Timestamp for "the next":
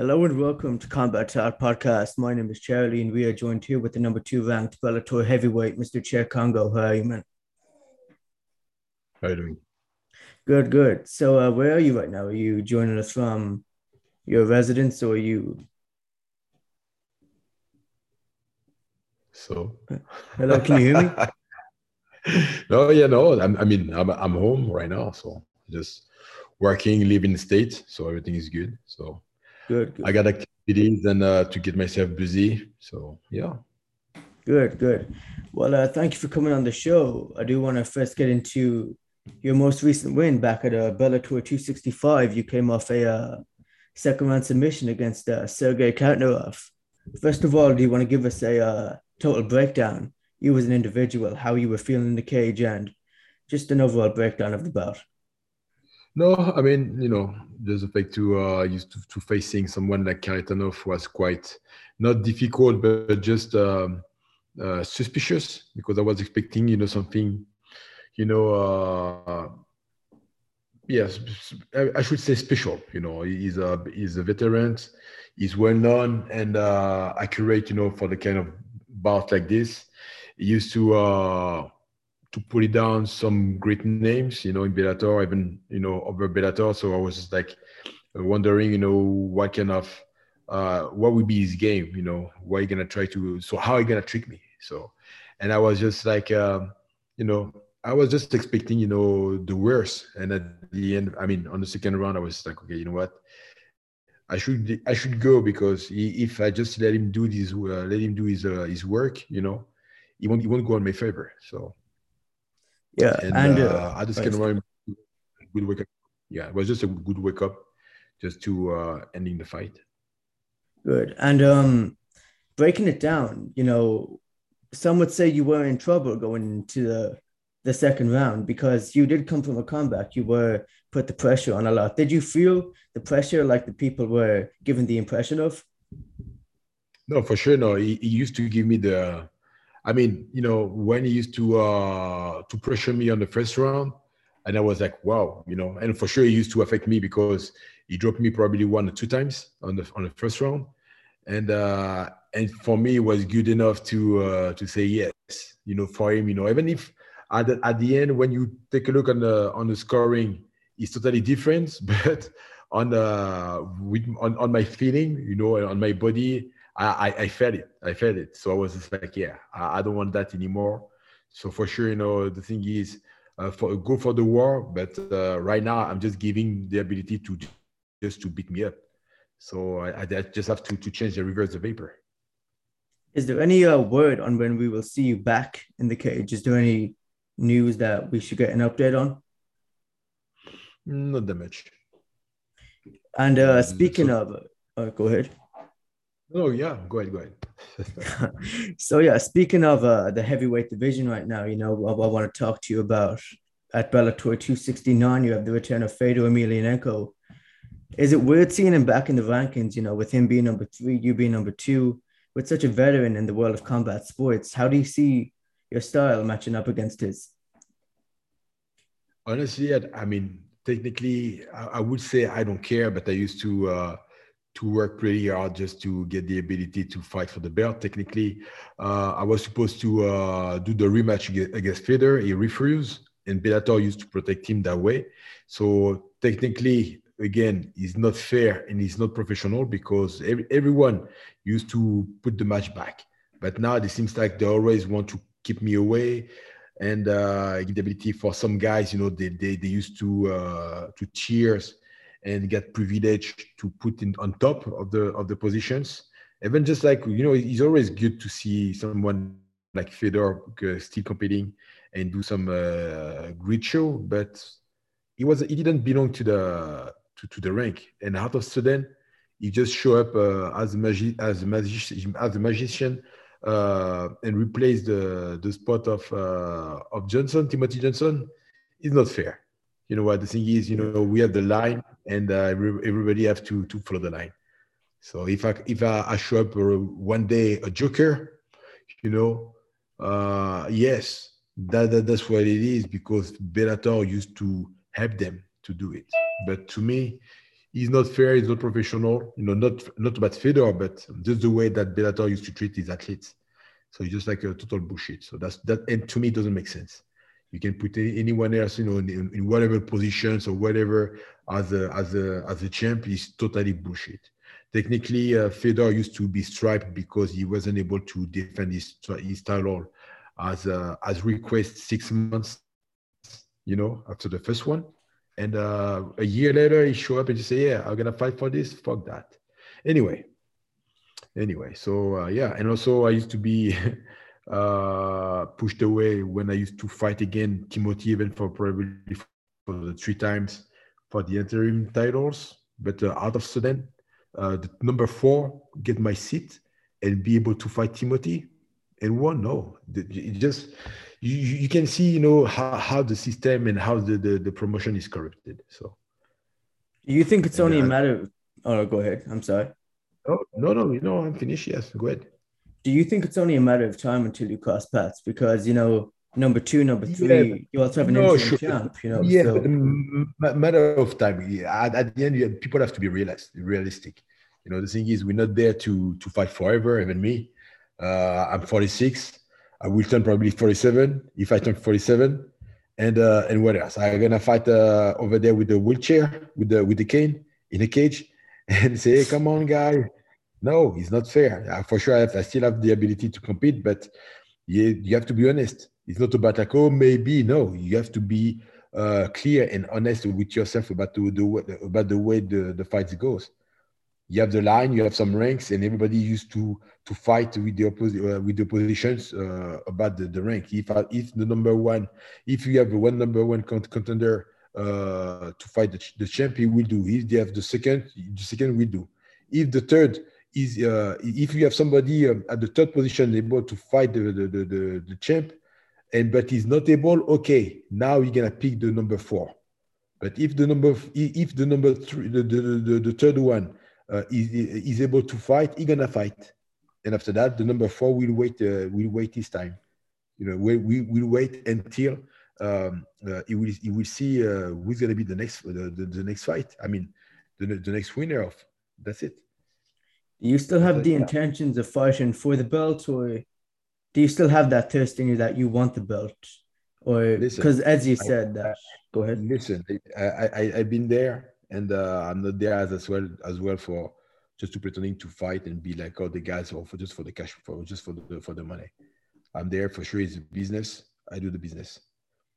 445.24-445.62, 446.06-446.44, 447.66-448.16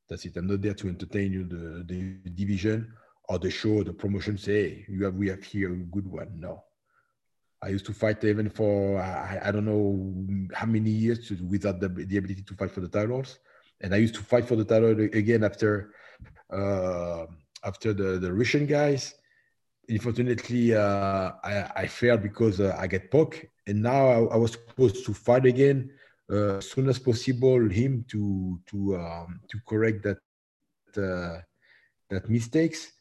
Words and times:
That's 0.10 0.26
it. 0.26 0.36
I'm 0.38 0.48
not 0.48 0.62
there 0.62 0.74
to 0.74 0.88
entertain 0.88 1.32
you 1.32 1.44
the 1.46 1.84
the 1.84 2.30
division 2.32 2.94
or 3.30 3.40
the 3.40 3.50
show, 3.50 3.84
the 3.84 3.94
promotion. 3.94 4.38
Say 4.38 4.54
hey, 4.54 4.86
you 4.90 5.06
have 5.06 5.16
we 5.16 5.30
have 5.30 5.44
here 5.44 5.74
a 5.74 5.78
good 5.78 6.08
one. 6.08 6.32
No. 6.38 6.64
I 7.64 7.70
used 7.70 7.86
to 7.86 7.94
fight 7.94 8.24
even 8.24 8.50
for 8.50 9.00
I, 9.02 9.40
I 9.46 9.52
don't 9.52 9.66
know 9.66 9.86
how 10.54 10.66
many 10.66 10.90
years 10.90 11.28
to, 11.28 11.38
without 11.50 11.80
the, 11.80 11.88
the 11.88 12.18
ability 12.18 12.44
to 12.44 12.54
fight 12.56 12.72
for 12.72 12.82
the 12.82 12.90
titles, 12.90 13.40
and 13.82 13.94
I 13.94 13.98
used 13.98 14.16
to 14.16 14.22
fight 14.22 14.46
for 14.48 14.56
the 14.56 14.66
title 14.66 14.90
again 14.90 15.44
after 15.44 15.94
uh, 16.52 17.26
after 17.64 17.94
the, 17.94 18.20
the 18.20 18.32
Russian 18.32 18.66
guys. 18.66 19.16
Unfortunately, 19.90 20.76
uh, 20.76 21.32
I, 21.44 21.72
I 21.76 21.88
failed 21.88 22.24
because 22.24 22.60
uh, 22.60 22.76
I 22.80 22.88
get 22.88 23.12
poked. 23.12 23.46
And 23.68 23.82
now 23.82 24.08
I, 24.08 24.36
I, 24.36 24.38
was 24.38 24.54
supposed 24.54 25.06
to 25.06 25.14
fight 25.14 25.46
again 25.46 25.90
uh, 26.32 26.58
as 26.58 26.72
soon 26.72 26.88
as 26.90 27.00
possible, 27.00 27.70
him 27.70 28.06
to 28.10 28.60
to 28.68 28.96
um, 28.98 29.40
to 29.50 29.58
correct 29.68 30.04
that 30.04 30.18
uh, 30.98 31.40
that 32.10 32.30
mistakes. 32.30 32.92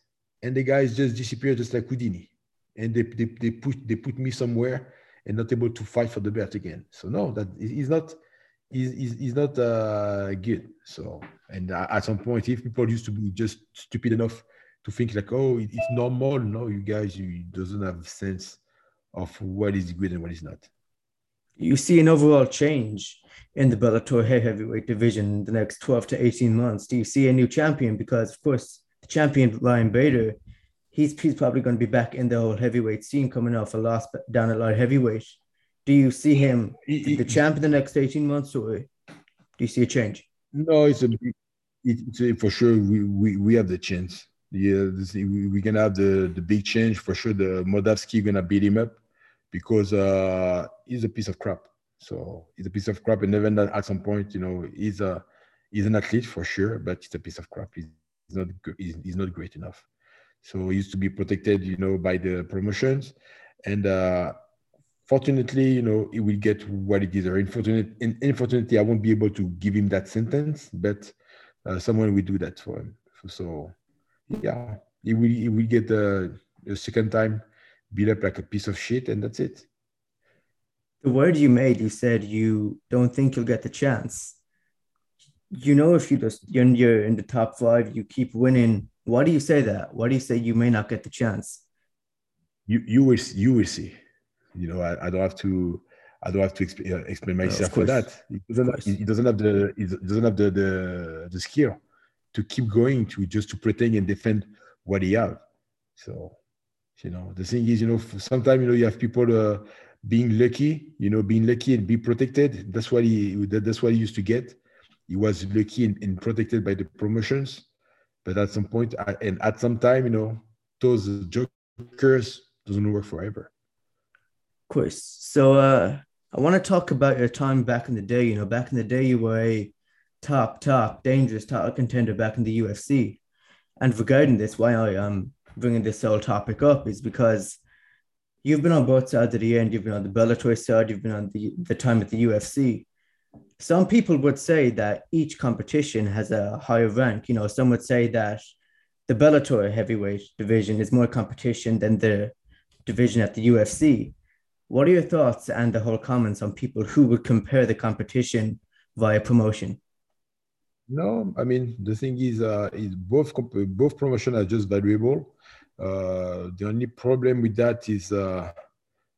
And 0.42 0.56
the 0.56 0.64
guys 0.64 0.96
just 0.96 1.16
disappeared 1.16 1.58
just 1.58 1.74
like 1.74 1.88
Houdini. 1.88 2.31
And 2.76 2.94
they, 2.94 3.02
they, 3.02 3.24
they 3.24 3.50
put 3.50 3.76
they 3.86 3.96
put 3.96 4.18
me 4.18 4.30
somewhere 4.30 4.94
and 5.26 5.36
not 5.36 5.52
able 5.52 5.70
to 5.70 5.84
fight 5.84 6.10
for 6.10 6.20
the 6.20 6.30
belt 6.30 6.54
again. 6.54 6.84
So 6.90 7.08
no, 7.08 7.32
that 7.32 7.48
is 7.58 7.88
not 7.88 8.14
is 8.70 9.14
is 9.14 9.34
not 9.34 9.58
uh, 9.58 10.34
good. 10.34 10.70
So 10.84 11.20
and 11.50 11.70
at 11.70 12.04
some 12.04 12.18
point, 12.18 12.48
if 12.48 12.62
people 12.62 12.88
used 12.88 13.04
to 13.04 13.10
be 13.10 13.30
just 13.30 13.58
stupid 13.74 14.12
enough 14.12 14.42
to 14.84 14.90
think 14.90 15.14
like, 15.14 15.32
oh, 15.32 15.58
it's 15.58 15.76
normal. 15.90 16.38
No, 16.38 16.66
you 16.66 16.80
guys, 16.80 17.16
you 17.16 17.44
doesn't 17.50 17.82
have 17.82 18.08
sense 18.08 18.58
of 19.14 19.40
what 19.40 19.76
is 19.76 19.92
good 19.92 20.12
and 20.12 20.22
what 20.22 20.32
is 20.32 20.42
not. 20.42 20.68
You 21.56 21.76
see 21.76 22.00
an 22.00 22.08
overall 22.08 22.46
change 22.46 23.20
in 23.54 23.68
the 23.68 23.76
Bellator 23.76 24.26
heavyweight 24.26 24.86
division 24.86 25.26
in 25.26 25.44
the 25.44 25.52
next 25.52 25.80
12 25.80 26.06
to 26.08 26.26
18 26.26 26.56
months. 26.56 26.86
Do 26.86 26.96
you 26.96 27.04
see 27.04 27.28
a 27.28 27.32
new 27.32 27.46
champion? 27.46 27.96
Because, 27.96 28.32
of 28.32 28.42
course, 28.42 28.80
the 29.02 29.06
champion, 29.06 29.58
Ryan 29.58 29.90
Bader, 29.90 30.34
he's, 30.92 31.18
he's 31.20 31.34
probably 31.34 31.60
going 31.60 31.76
to 31.76 31.86
be 31.86 31.90
back 31.90 32.14
in 32.14 32.28
the 32.28 32.38
whole 32.38 32.56
heavyweight 32.56 33.04
scene 33.04 33.28
coming 33.28 33.56
off 33.56 33.74
a 33.74 33.78
loss 33.78 34.06
down 34.30 34.50
at 34.50 34.58
light 34.58 34.76
heavyweight. 34.76 35.26
Do 35.84 35.92
you 35.92 36.12
see 36.12 36.36
him 36.36 36.76
the 36.86 37.24
champ 37.24 37.56
in 37.56 37.62
the 37.62 37.68
next 37.68 37.96
18 37.96 38.24
months 38.24 38.54
or 38.54 38.78
do 38.78 38.84
you 39.58 39.66
see 39.66 39.82
a 39.82 39.86
change? 39.86 40.24
No, 40.52 40.84
it's 40.84 41.02
a, 41.02 41.08
it's 41.82 42.20
a 42.20 42.34
for 42.34 42.50
sure. 42.50 42.74
We, 42.74 43.02
we, 43.02 43.36
we 43.36 43.54
have 43.56 43.66
the 43.66 43.78
chance 43.78 44.28
yeah, 44.52 44.88
this, 44.92 45.14
we, 45.14 45.48
we're 45.48 45.62
gonna 45.62 45.80
have 45.80 45.94
the 45.94 46.30
the 46.34 46.42
big 46.42 46.64
change 46.64 46.98
for 46.98 47.14
sure. 47.14 47.32
The 47.32 47.64
Moldavsky 47.66 48.22
gonna 48.24 48.42
beat 48.42 48.62
him 48.62 48.76
up 48.76 48.92
because 49.50 49.92
uh, 49.94 50.66
he's 50.86 51.04
a 51.04 51.08
piece 51.08 51.28
of 51.28 51.38
crap. 51.38 51.62
So 51.98 52.46
he's 52.56 52.66
a 52.66 52.70
piece 52.70 52.88
of 52.88 53.02
crap, 53.02 53.22
and 53.22 53.34
even 53.34 53.58
at 53.58 53.84
some 53.84 54.00
point, 54.00 54.34
you 54.34 54.40
know, 54.40 54.68
he's 54.76 55.00
a 55.00 55.24
he's 55.70 55.86
an 55.86 55.96
athlete 55.96 56.26
for 56.26 56.44
sure, 56.44 56.78
but 56.78 57.02
he's 57.02 57.14
a 57.14 57.18
piece 57.18 57.38
of 57.38 57.48
crap. 57.48 57.70
He's, 57.74 57.86
he's 58.28 58.36
not 58.36 58.48
he's, 58.76 58.96
he's 59.02 59.16
not 59.16 59.32
great 59.32 59.56
enough. 59.56 59.86
So 60.42 60.68
he 60.68 60.76
used 60.76 60.90
to 60.90 60.96
be 60.96 61.08
protected, 61.08 61.62
you 61.64 61.76
know, 61.76 61.96
by 61.98 62.16
the 62.16 62.44
promotions, 62.44 63.14
and 63.64 63.86
uh, 63.86 64.32
fortunately, 65.06 65.70
you 65.70 65.82
know, 65.82 66.08
he 66.12 66.20
will 66.20 66.36
get 66.36 66.68
what 66.68 67.02
he 67.02 67.06
deserves. 67.06 67.46
Unfortunately, 67.46 68.16
unfortunately, 68.22 68.78
I 68.78 68.82
won't 68.82 69.02
be 69.02 69.12
able 69.12 69.30
to 69.30 69.42
give 69.58 69.74
him 69.74 69.88
that 69.88 70.08
sentence, 70.08 70.68
but 70.72 71.12
uh, 71.64 71.78
someone 71.78 72.14
will 72.14 72.22
do 72.22 72.38
that 72.38 72.58
for 72.58 72.80
him. 72.80 72.96
So 73.28 73.70
yeah, 74.42 74.76
he 75.02 75.14
will 75.14 75.28
he 75.28 75.48
will 75.48 75.66
get 75.66 75.86
the, 75.86 76.38
the 76.64 76.76
second 76.76 77.10
time 77.10 77.42
beat 77.94 78.08
up 78.08 78.22
like 78.22 78.38
a 78.38 78.42
piece 78.42 78.68
of 78.68 78.78
shit, 78.78 79.08
and 79.08 79.22
that's 79.22 79.38
it. 79.38 79.66
The 81.02 81.10
word 81.10 81.36
you 81.36 81.48
made, 81.48 81.80
you 81.80 81.88
said 81.88 82.24
you 82.24 82.80
don't 82.90 83.14
think 83.14 83.36
you'll 83.36 83.44
get 83.44 83.62
the 83.62 83.68
chance. 83.68 84.36
You 85.50 85.74
know, 85.74 85.94
if 85.94 86.10
you 86.10 86.16
just 86.16 86.48
you're, 86.48 86.64
you're 86.64 87.04
in 87.04 87.16
the 87.16 87.22
top 87.22 87.58
five, 87.58 87.94
you 87.94 88.04
keep 88.04 88.34
winning. 88.34 88.88
Why 89.04 89.24
do 89.24 89.32
you 89.32 89.40
say 89.40 89.62
that? 89.62 89.94
Why 89.94 90.08
do 90.08 90.14
you 90.14 90.20
say 90.20 90.36
you 90.36 90.54
may 90.54 90.70
not 90.70 90.88
get 90.88 91.02
the 91.02 91.10
chance? 91.10 91.62
You 92.66 92.82
you 92.86 93.04
will 93.04 93.18
you 93.34 93.54
will 93.54 93.66
see. 93.66 93.94
You 94.54 94.68
know, 94.68 94.80
I, 94.80 95.06
I 95.06 95.10
don't 95.10 95.20
have 95.20 95.34
to 95.36 95.82
I 96.22 96.30
don't 96.30 96.42
have 96.42 96.54
to 96.54 96.64
exp- 96.64 96.90
uh, 96.90 97.04
explain 97.06 97.36
myself 97.36 97.72
for 97.72 97.84
that. 97.84 98.22
He 98.30 98.40
doesn't, 98.48 99.06
doesn't 99.06 99.26
have 99.26 99.38
the 99.38 99.74
he 99.76 99.86
doesn't 99.86 100.24
have 100.24 100.36
the, 100.36 100.50
the 100.50 101.28
the 101.30 101.40
skill 101.40 101.76
to 102.34 102.44
keep 102.44 102.68
going 102.68 103.06
to 103.06 103.26
just 103.26 103.50
to 103.50 103.56
protect 103.56 103.94
and 103.94 104.06
defend 104.06 104.46
what 104.84 105.02
he 105.02 105.12
have. 105.14 105.38
So, 105.96 106.36
you 107.02 107.10
know, 107.10 107.32
the 107.34 107.44
thing 107.44 107.66
is, 107.68 107.80
you 107.80 107.88
know, 107.88 107.98
sometimes 107.98 108.60
you 108.62 108.68
know 108.68 108.74
you 108.74 108.84
have 108.84 108.98
people 108.98 109.26
uh, 109.36 109.58
being 110.06 110.38
lucky, 110.38 110.92
you 110.98 111.10
know, 111.10 111.22
being 111.22 111.46
lucky 111.46 111.74
and 111.74 111.86
be 111.86 111.96
protected. 111.96 112.72
That's 112.72 112.92
what 112.92 113.04
he 113.04 113.34
that's 113.46 113.82
what 113.82 113.92
he 113.92 113.98
used 113.98 114.14
to 114.14 114.22
get. 114.22 114.54
He 115.08 115.16
was 115.16 115.44
lucky 115.52 115.84
and, 115.86 115.98
and 116.02 116.20
protected 116.20 116.64
by 116.64 116.74
the 116.74 116.84
promotions, 116.84 117.66
but 118.24 118.38
at 118.38 118.50
some 118.50 118.64
point 118.64 118.94
and 119.20 119.40
at 119.42 119.60
some 119.60 119.78
time, 119.78 120.04
you 120.04 120.10
know, 120.10 120.40
those 120.80 121.26
jokers 121.26 122.42
doesn't 122.66 122.92
work 122.92 123.04
forever. 123.04 123.50
Of 124.70 124.74
course. 124.74 125.02
So, 125.02 125.54
uh, 125.54 125.98
I 126.34 126.40
want 126.40 126.54
to 126.54 126.66
talk 126.66 126.90
about 126.92 127.18
your 127.18 127.28
time 127.28 127.62
back 127.62 127.88
in 127.88 127.94
the 127.94 128.00
day. 128.02 128.24
You 128.24 128.36
know, 128.36 128.46
back 128.46 128.72
in 128.72 128.78
the 128.78 128.84
day, 128.84 129.04
you 129.04 129.18
were 129.18 129.38
a 129.38 129.72
top, 130.22 130.60
top, 130.60 131.02
dangerous 131.02 131.44
title 131.44 131.72
contender 131.72 132.14
back 132.14 132.38
in 132.38 132.44
the 132.44 132.60
UFC. 132.60 133.18
And 133.80 133.96
regarding 133.98 134.38
this, 134.38 134.58
why 134.58 134.72
I 134.72 134.94
am 134.94 135.32
bringing 135.58 135.82
this 135.82 136.00
whole 136.00 136.20
topic 136.20 136.62
up 136.62 136.88
is 136.88 137.02
because 137.02 137.58
you've 138.44 138.62
been 138.62 138.72
on 138.72 138.86
both 138.86 139.10
sides 139.10 139.34
of 139.34 139.42
the 139.42 139.58
end. 139.58 139.72
You've 139.72 139.84
been 139.84 139.92
on 139.92 140.04
the 140.04 140.08
Bellator 140.08 140.56
side. 140.56 140.88
You've 140.88 141.02
been 141.02 141.12
on 141.12 141.30
the, 141.34 141.52
the 141.58 141.74
time 141.74 142.00
at 142.00 142.08
the 142.08 142.24
UFC. 142.24 142.86
Some 143.62 143.86
people 143.86 144.16
would 144.16 144.40
say 144.40 144.70
that 144.70 145.04
each 145.12 145.38
competition 145.38 146.04
has 146.04 146.32
a 146.32 146.58
higher 146.58 146.88
rank. 146.88 147.28
You 147.28 147.36
know, 147.36 147.46
some 147.46 147.70
would 147.70 147.84
say 147.84 148.08
that 148.08 148.42
the 149.06 149.14
Bellator 149.14 149.70
heavyweight 149.72 150.22
division 150.36 150.80
is 150.80 150.90
more 150.90 151.06
competition 151.06 151.78
than 151.78 151.96
the 151.96 152.32
division 152.86 153.22
at 153.22 153.34
the 153.34 153.46
UFC. 153.46 154.14
What 154.66 154.88
are 154.88 154.90
your 154.90 155.08
thoughts 155.14 155.48
and 155.48 155.72
the 155.72 155.78
whole 155.78 155.96
comments 155.96 156.42
on 156.42 156.54
people 156.54 156.82
who 156.82 157.06
would 157.06 157.22
compare 157.22 157.64
the 157.64 157.76
competition 157.76 158.58
via 158.96 159.20
promotion? 159.20 159.80
No, 160.88 161.32
I 161.38 161.44
mean 161.44 161.76
the 161.84 161.94
thing 161.94 162.18
is, 162.18 162.42
uh, 162.42 162.68
is 162.72 162.96
both 162.96 163.32
both 163.32 163.96
promotion 163.96 164.34
are 164.34 164.44
just 164.44 164.68
valuable. 164.68 165.36
Uh, 165.78 166.50
the 166.58 166.64
only 166.66 166.86
problem 166.86 167.42
with 167.42 167.54
that 167.54 167.88
is 167.88 168.10
uh, 168.10 168.50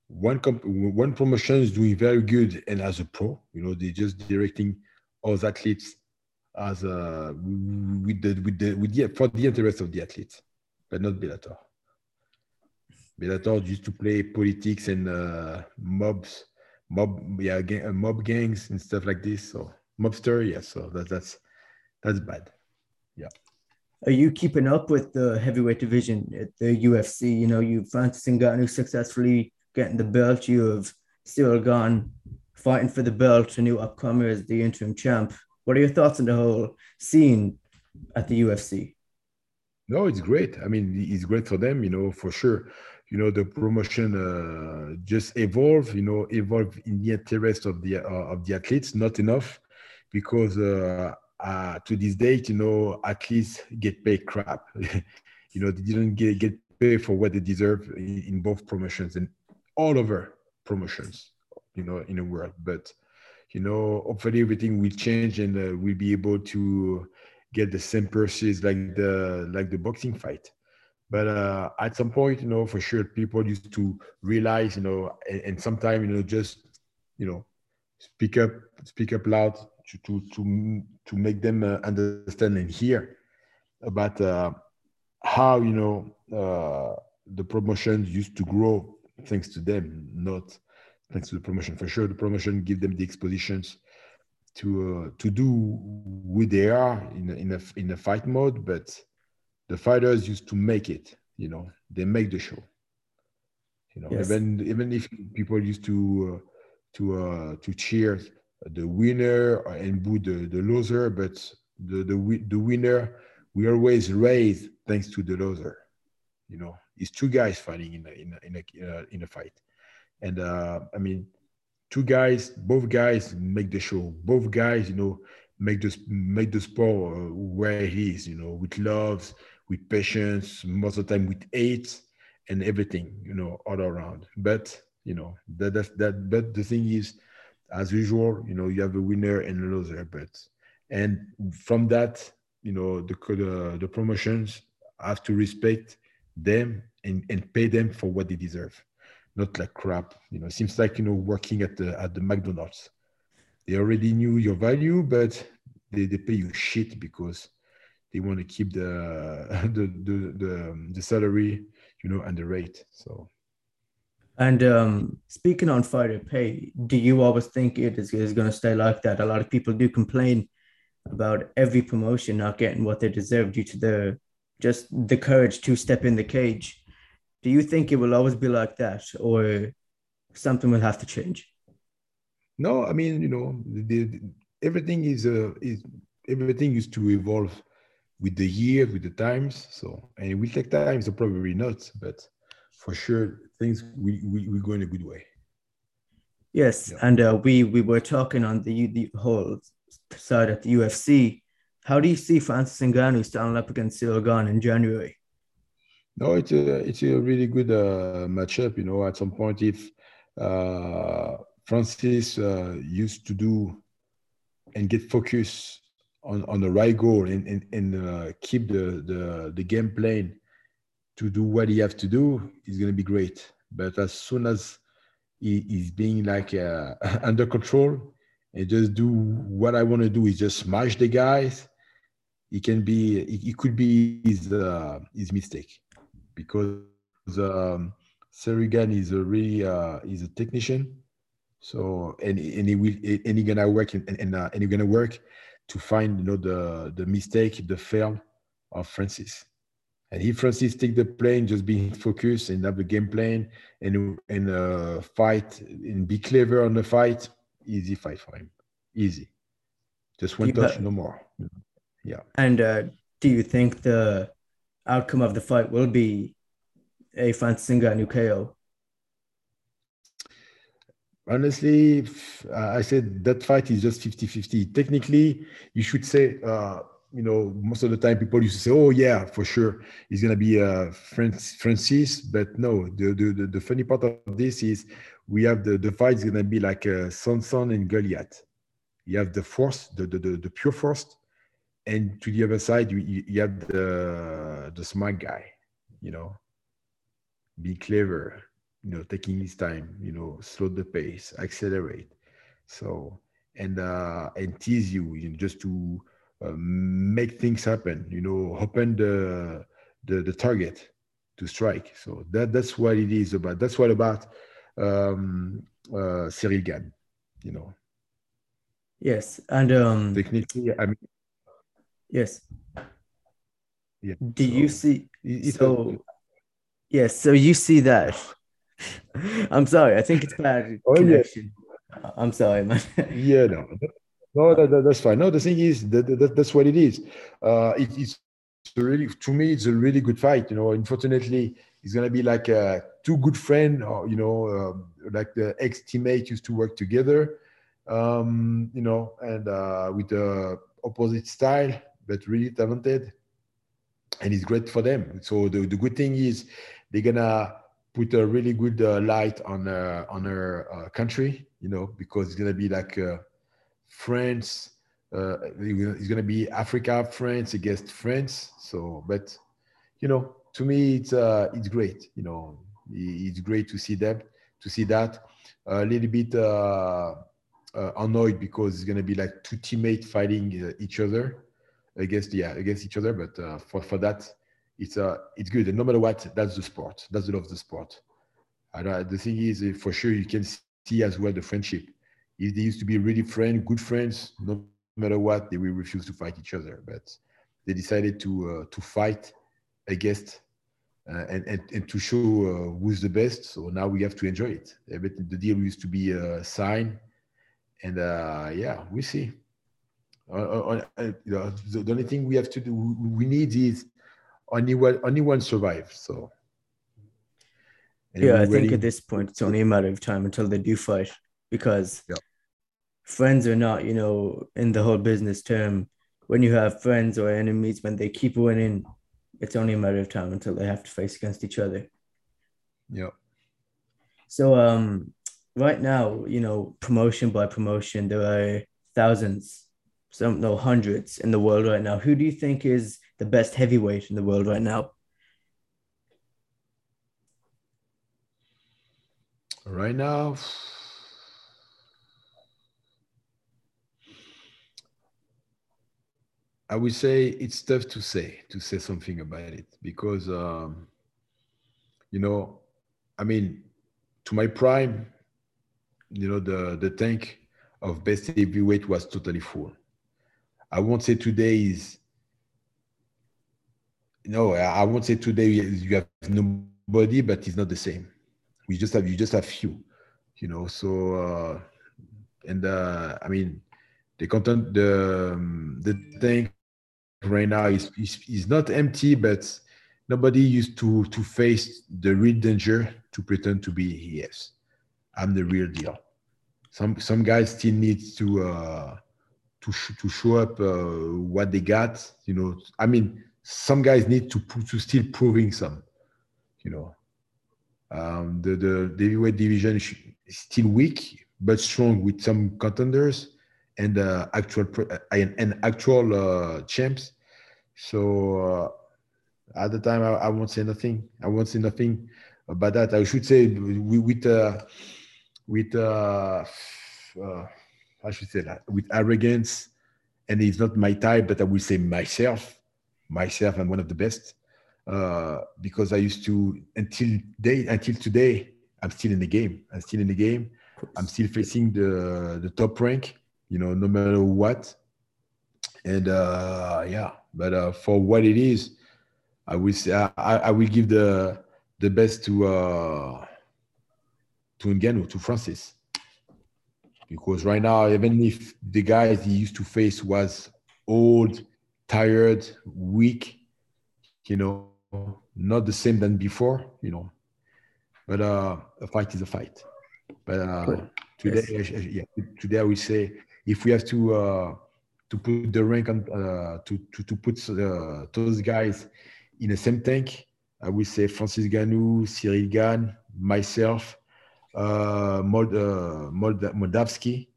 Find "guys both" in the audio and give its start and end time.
122.02-122.88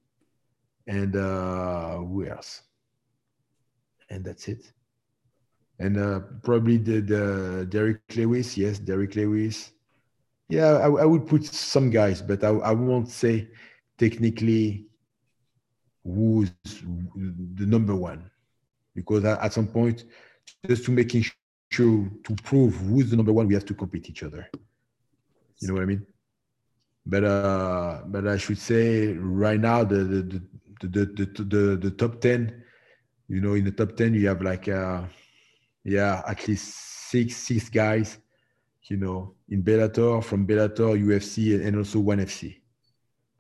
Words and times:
and 0.88 1.16
uh, 1.16 1.98
who 1.98 2.26
else? 2.26 2.62
And 4.10 4.24
that's 4.24 4.48
it. 4.48 4.72
And 5.80 5.98
uh, 5.98 6.22
probably 6.44 6.78
the, 6.78 7.02
the 7.02 7.68
Derrick 7.70 8.02
Lewis. 8.16 8.58
Yes, 8.58 8.80
Derrick 8.80 9.16
Lewis. 9.16 9.72
Yeah, 10.50 10.78
I, 10.78 10.88
I 10.88 11.06
would 11.06 11.28
put 11.28 11.46
some 11.46 11.90
guys, 11.90 12.22
but 12.22 12.44
I, 12.44 12.50
I 12.50 12.72
won't 12.72 13.10
say 13.10 13.50
technically 13.98 14.88
who's 16.04 16.52
the 16.64 17.66
number 17.66 17.96
one 17.96 18.30
because 18.96 19.26
at 19.26 19.54
some 19.54 19.68
point 19.68 20.06
just 20.66 20.86
to 20.86 20.92
making 20.92 21.24
sure 21.72 22.10
to 22.24 22.36
prove 22.44 22.76
who's 22.76 23.10
the 23.10 23.18
number 23.18 23.34
one 23.34 23.48
we 23.48 23.54
have 23.54 23.66
to 23.66 23.74
compete 23.74 24.10
each 24.10 24.24
other 24.24 24.50
you 25.60 25.68
know 25.68 25.74
what 25.74 25.84
i 25.84 25.86
mean 25.86 26.06
but 27.08 27.24
uh 27.24 28.02
but 28.08 28.28
i 28.28 28.38
should 28.38 28.58
say 28.58 29.14
right 29.14 29.60
now 29.60 29.84
the 29.84 29.96
the 29.96 30.22
the 30.82 30.88
the, 30.88 31.06
the, 31.06 31.44
the, 31.44 31.64
the 31.78 31.92
top 31.92 32.22
10 32.22 32.64
you 33.28 33.42
know 33.42 33.54
in 33.56 33.64
the 33.66 33.72
top 33.72 33.96
10 33.96 34.14
you 34.14 34.28
have 34.28 34.42
like 34.42 34.68
uh 34.68 35.02
yeah 35.84 36.22
at 36.28 36.48
least 36.48 36.68
six 37.10 37.36
six 37.36 37.70
guys 37.70 38.20
you 38.90 38.98
know 38.98 39.34
in 39.50 39.64
bellator 39.64 40.24
from 40.24 40.46
bellator 40.46 40.94
ufc 41.08 41.66
and 41.66 41.76
also 41.76 42.00
one 42.00 42.20
fc 42.20 42.62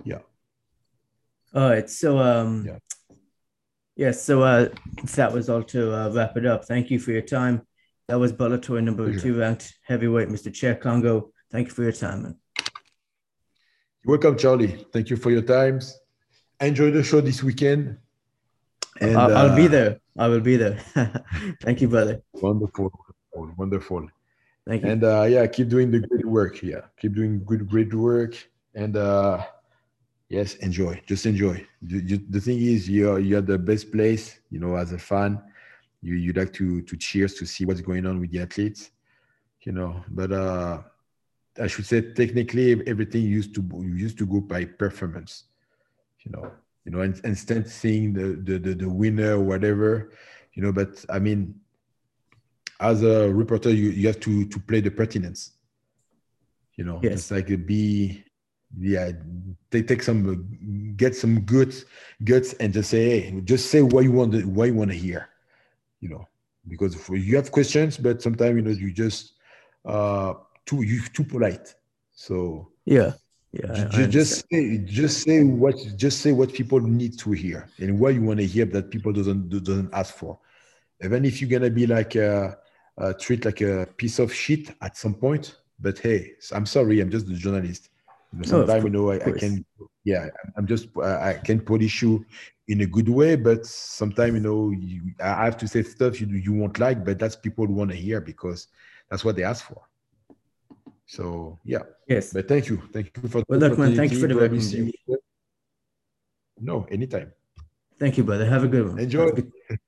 yeah 0.04 0.24
all 1.54 1.70
right. 1.70 1.90
So 1.90 2.20
um 2.20 2.70
yeah. 3.96 4.12
so 4.12 4.44
uh 4.44 4.70
that 5.16 5.34
was 5.34 5.50
all 5.50 5.64
to 5.64 5.94
uh, 5.94 6.10
wrap 6.10 6.38
it 6.38 6.46
up. 6.46 6.66
Thank 6.66 6.92
you 6.92 7.00
for 7.00 7.12
your 7.12 7.22
time. 7.22 7.62
That 8.08 8.20
was 8.20 8.32
Bellator 8.32 8.82
number 8.82 9.18
two 9.20 9.38
ranked 9.38 9.76
heavyweight, 9.84 10.30
Mr. 10.30 10.50
Cheick 10.52 10.82
Kongo. 10.82 11.32
Thank 11.52 11.68
you 11.68 11.74
for 11.74 11.84
your 11.84 11.92
time, 11.92 12.24
man. 12.24 12.36
Welcome, 14.08 14.38
Charlie. 14.38 14.88
Thank 14.94 15.10
you 15.10 15.18
for 15.18 15.32
your 15.32 15.42
times. 15.42 16.00
Enjoy 16.62 16.92
the 16.92 17.04
show 17.04 17.20
this 17.20 17.44
weekend. 17.44 17.98
And 19.02 19.18
I'll, 19.18 19.36
I'll 19.38 19.56
be 19.56 19.66
uh, 19.66 19.70
there. 19.70 20.00
I 20.18 20.30
will 20.30 20.40
be 20.40 20.56
there. 20.56 20.80
Thank 21.62 21.82
you, 21.82 21.90
brother. 21.90 22.24
Wonderful, 22.32 22.90
wonderful. 23.34 24.08
Thank 24.66 24.84
you. 24.84 24.90
And 24.90 25.04
uh, 25.04 25.24
yeah, 25.24 25.46
keep 25.48 25.68
doing 25.68 25.92
the 25.92 26.00
great 26.00 26.26
work. 26.26 26.64
Yeah, 26.64 26.82
keep 26.98 27.16
doing 27.16 27.44
good, 27.44 27.70
great 27.70 27.94
work. 27.94 28.34
And 28.74 28.96
uh, 28.96 29.46
Yes, 30.30 30.56
enjoy. 30.56 31.02
Just 31.06 31.26
enjoy. 31.26 31.66
The, 31.82 32.00
you, 32.00 32.20
the 32.30 32.42
thing 32.42 32.62
is, 32.62 32.90
you're 32.90 33.20
you're 33.20 33.42
the 33.42 33.58
best 33.58 33.92
place. 33.92 34.40
You 34.50 34.60
know, 34.60 34.76
as 34.76 34.92
a 34.92 34.98
fan, 35.00 35.42
you 36.02 36.16
you 36.16 36.34
like 36.34 36.52
to 36.54 36.82
to 36.82 36.98
cheers 36.98 37.34
to 37.36 37.46
see 37.46 37.66
what's 37.66 37.82
going 37.82 38.06
on 38.06 38.20
with 38.20 38.32
the 38.32 38.42
athletes. 38.42 38.92
You 39.62 39.72
know, 39.72 40.04
but 40.10 40.32
uh, 40.32 40.82
I 41.60 41.68
should 41.68 41.86
say 41.86 42.02
technically 42.02 42.72
everything 42.88 43.24
used 43.24 43.56
to 43.56 43.62
used 43.84 44.18
to 44.20 44.26
go 44.26 44.42
by 44.42 44.66
performance. 44.66 45.46
You 46.26 46.32
know, 46.32 46.52
you 46.86 46.92
know, 46.92 47.02
and 47.02 47.20
instead 47.24 47.70
seeing 47.70 48.14
the 48.14 48.40
the 48.44 48.60
the, 48.60 48.74
the 48.76 48.90
winner 48.90 49.34
or 49.34 49.42
whatever. 49.42 50.12
You 50.54 50.64
know, 50.64 50.72
but 50.72 51.06
I 51.10 51.20
mean, 51.20 51.56
as 52.80 53.04
a 53.04 53.32
reporter, 53.32 53.70
you, 53.70 53.90
you 53.90 54.08
have 54.08 54.20
to 54.22 54.46
to 54.46 54.60
play 54.60 54.82
the 54.82 54.92
pertinence. 54.92 55.52
You 56.76 56.86
know, 56.86 57.00
yes. 57.02 57.14
it's 57.14 57.32
like 57.32 57.50
a 57.50 57.58
be 57.58 58.24
yeah 58.80 59.12
they 59.70 59.82
take 59.82 60.04
some 60.04 60.94
get 60.98 61.16
some 61.16 61.42
good 61.42 61.74
guts 62.24 62.54
and 62.54 62.74
just 62.74 62.90
say 62.90 63.22
hey 63.22 63.42
just 63.42 63.70
say 63.72 63.82
what 63.82 64.04
you 64.04 64.12
want 64.12 64.34
to, 64.34 64.42
what 64.44 64.66
you 64.66 64.74
want 64.74 64.92
to 64.92 64.98
hear 64.98 65.30
you 66.02 66.10
know 66.10 66.28
because 66.68 66.96
you 67.10 67.36
have 67.36 67.52
questions 67.52 67.98
but 67.98 68.22
sometimes 68.22 68.56
you 68.56 68.62
know 68.62 68.72
you 68.72 68.92
just 68.92 69.34
uh 69.86 70.34
too 70.68 70.84
you 70.84 71.02
too 71.14 71.24
polite. 71.24 71.74
So 72.14 72.70
yeah. 72.86 73.14
Yeah 73.54 73.88
I 73.94 74.06
just 74.06 74.46
say 74.52 74.78
just 74.80 75.24
say 75.24 75.44
what 75.44 75.76
just 75.96 76.22
say 76.22 76.32
what 76.34 76.54
people 76.54 76.82
need 76.82 77.18
to 77.20 77.32
hear 77.32 77.70
and 77.80 77.98
what 78.00 78.14
you 78.14 78.22
want 78.22 78.40
to 78.40 78.46
hear 78.46 78.66
that 78.66 78.92
people 78.92 79.12
doesn't 79.14 79.50
doesn't 79.50 79.92
ask 79.94 80.14
for. 80.16 80.38
Even 81.04 81.26
if 81.26 81.42
you're 81.42 81.50
gonna 81.50 81.72
be 81.72 81.88
like 81.88 82.16
a, 82.16 82.58
a 82.98 83.14
treat 83.14 83.46
like 83.46 83.62
a 83.62 83.88
piece 83.98 84.20
of 84.20 84.34
shit 84.34 84.76
at 84.82 84.98
some 84.98 85.16
point 85.16 85.56
but 85.80 85.98
hey 86.00 86.34
i'm 86.52 86.66
sorry 86.66 87.00
i'm 87.00 87.10
just 87.10 87.28
the 87.28 87.34
journalist. 87.34 87.90
Sometimes 88.44 88.84
you 88.84 88.90
know 88.90 89.12
I, 89.12 89.16
I, 89.16 89.32
can 89.32 89.66
yeah 90.04 90.28
i'm 90.58 90.68
just 90.68 90.90
i 90.98 91.34
can 91.34 91.62
polish 91.62 92.02
you 92.02 92.26
in 92.68 92.82
a 92.82 92.86
good 92.86 93.08
way 93.08 93.36
but 93.36 93.66
sometimes 93.66 94.34
you 94.34 94.42
know 94.42 94.72
you, 94.72 95.02
i 95.24 95.46
have 95.46 95.58
to 95.58 95.68
say 95.68 95.82
stuff 95.82 96.20
you 96.20 96.28
you 96.28 96.54
won't 96.54 96.78
like 96.78 97.06
but 97.06 97.18
that's 97.18 97.36
people 97.36 97.66
want 97.68 97.90
to 97.92 97.96
hear 97.96 98.20
because 98.20 98.68
that's 99.10 99.24
what 99.24 99.38
they 99.38 99.44
ask 99.44 99.66
for 99.66 99.82
so 101.08 101.58
yeah. 101.64 101.84
Yes. 102.08 102.34
But 102.34 102.48
thank 102.48 102.68
you. 102.70 102.78
Thank 102.94 103.12
you 103.16 103.30
for 103.30 103.44
well 103.48 103.60
look 103.60 103.80
man 103.80 103.96
thank 103.96 104.12
you 104.12 104.20
for 104.20 104.28
the 104.28 104.36
recommendation 104.36 104.92
no 106.60 106.86
anytime. 106.92 107.32
Thank 107.98 108.18
you 108.18 108.24
brother. 108.24 108.46
Have 108.46 108.64
a 108.64 108.68
good 108.68 108.88
one. 108.88 109.00
Enjoy. 109.00 109.32
Good, 109.32 109.52
thank 109.68 109.82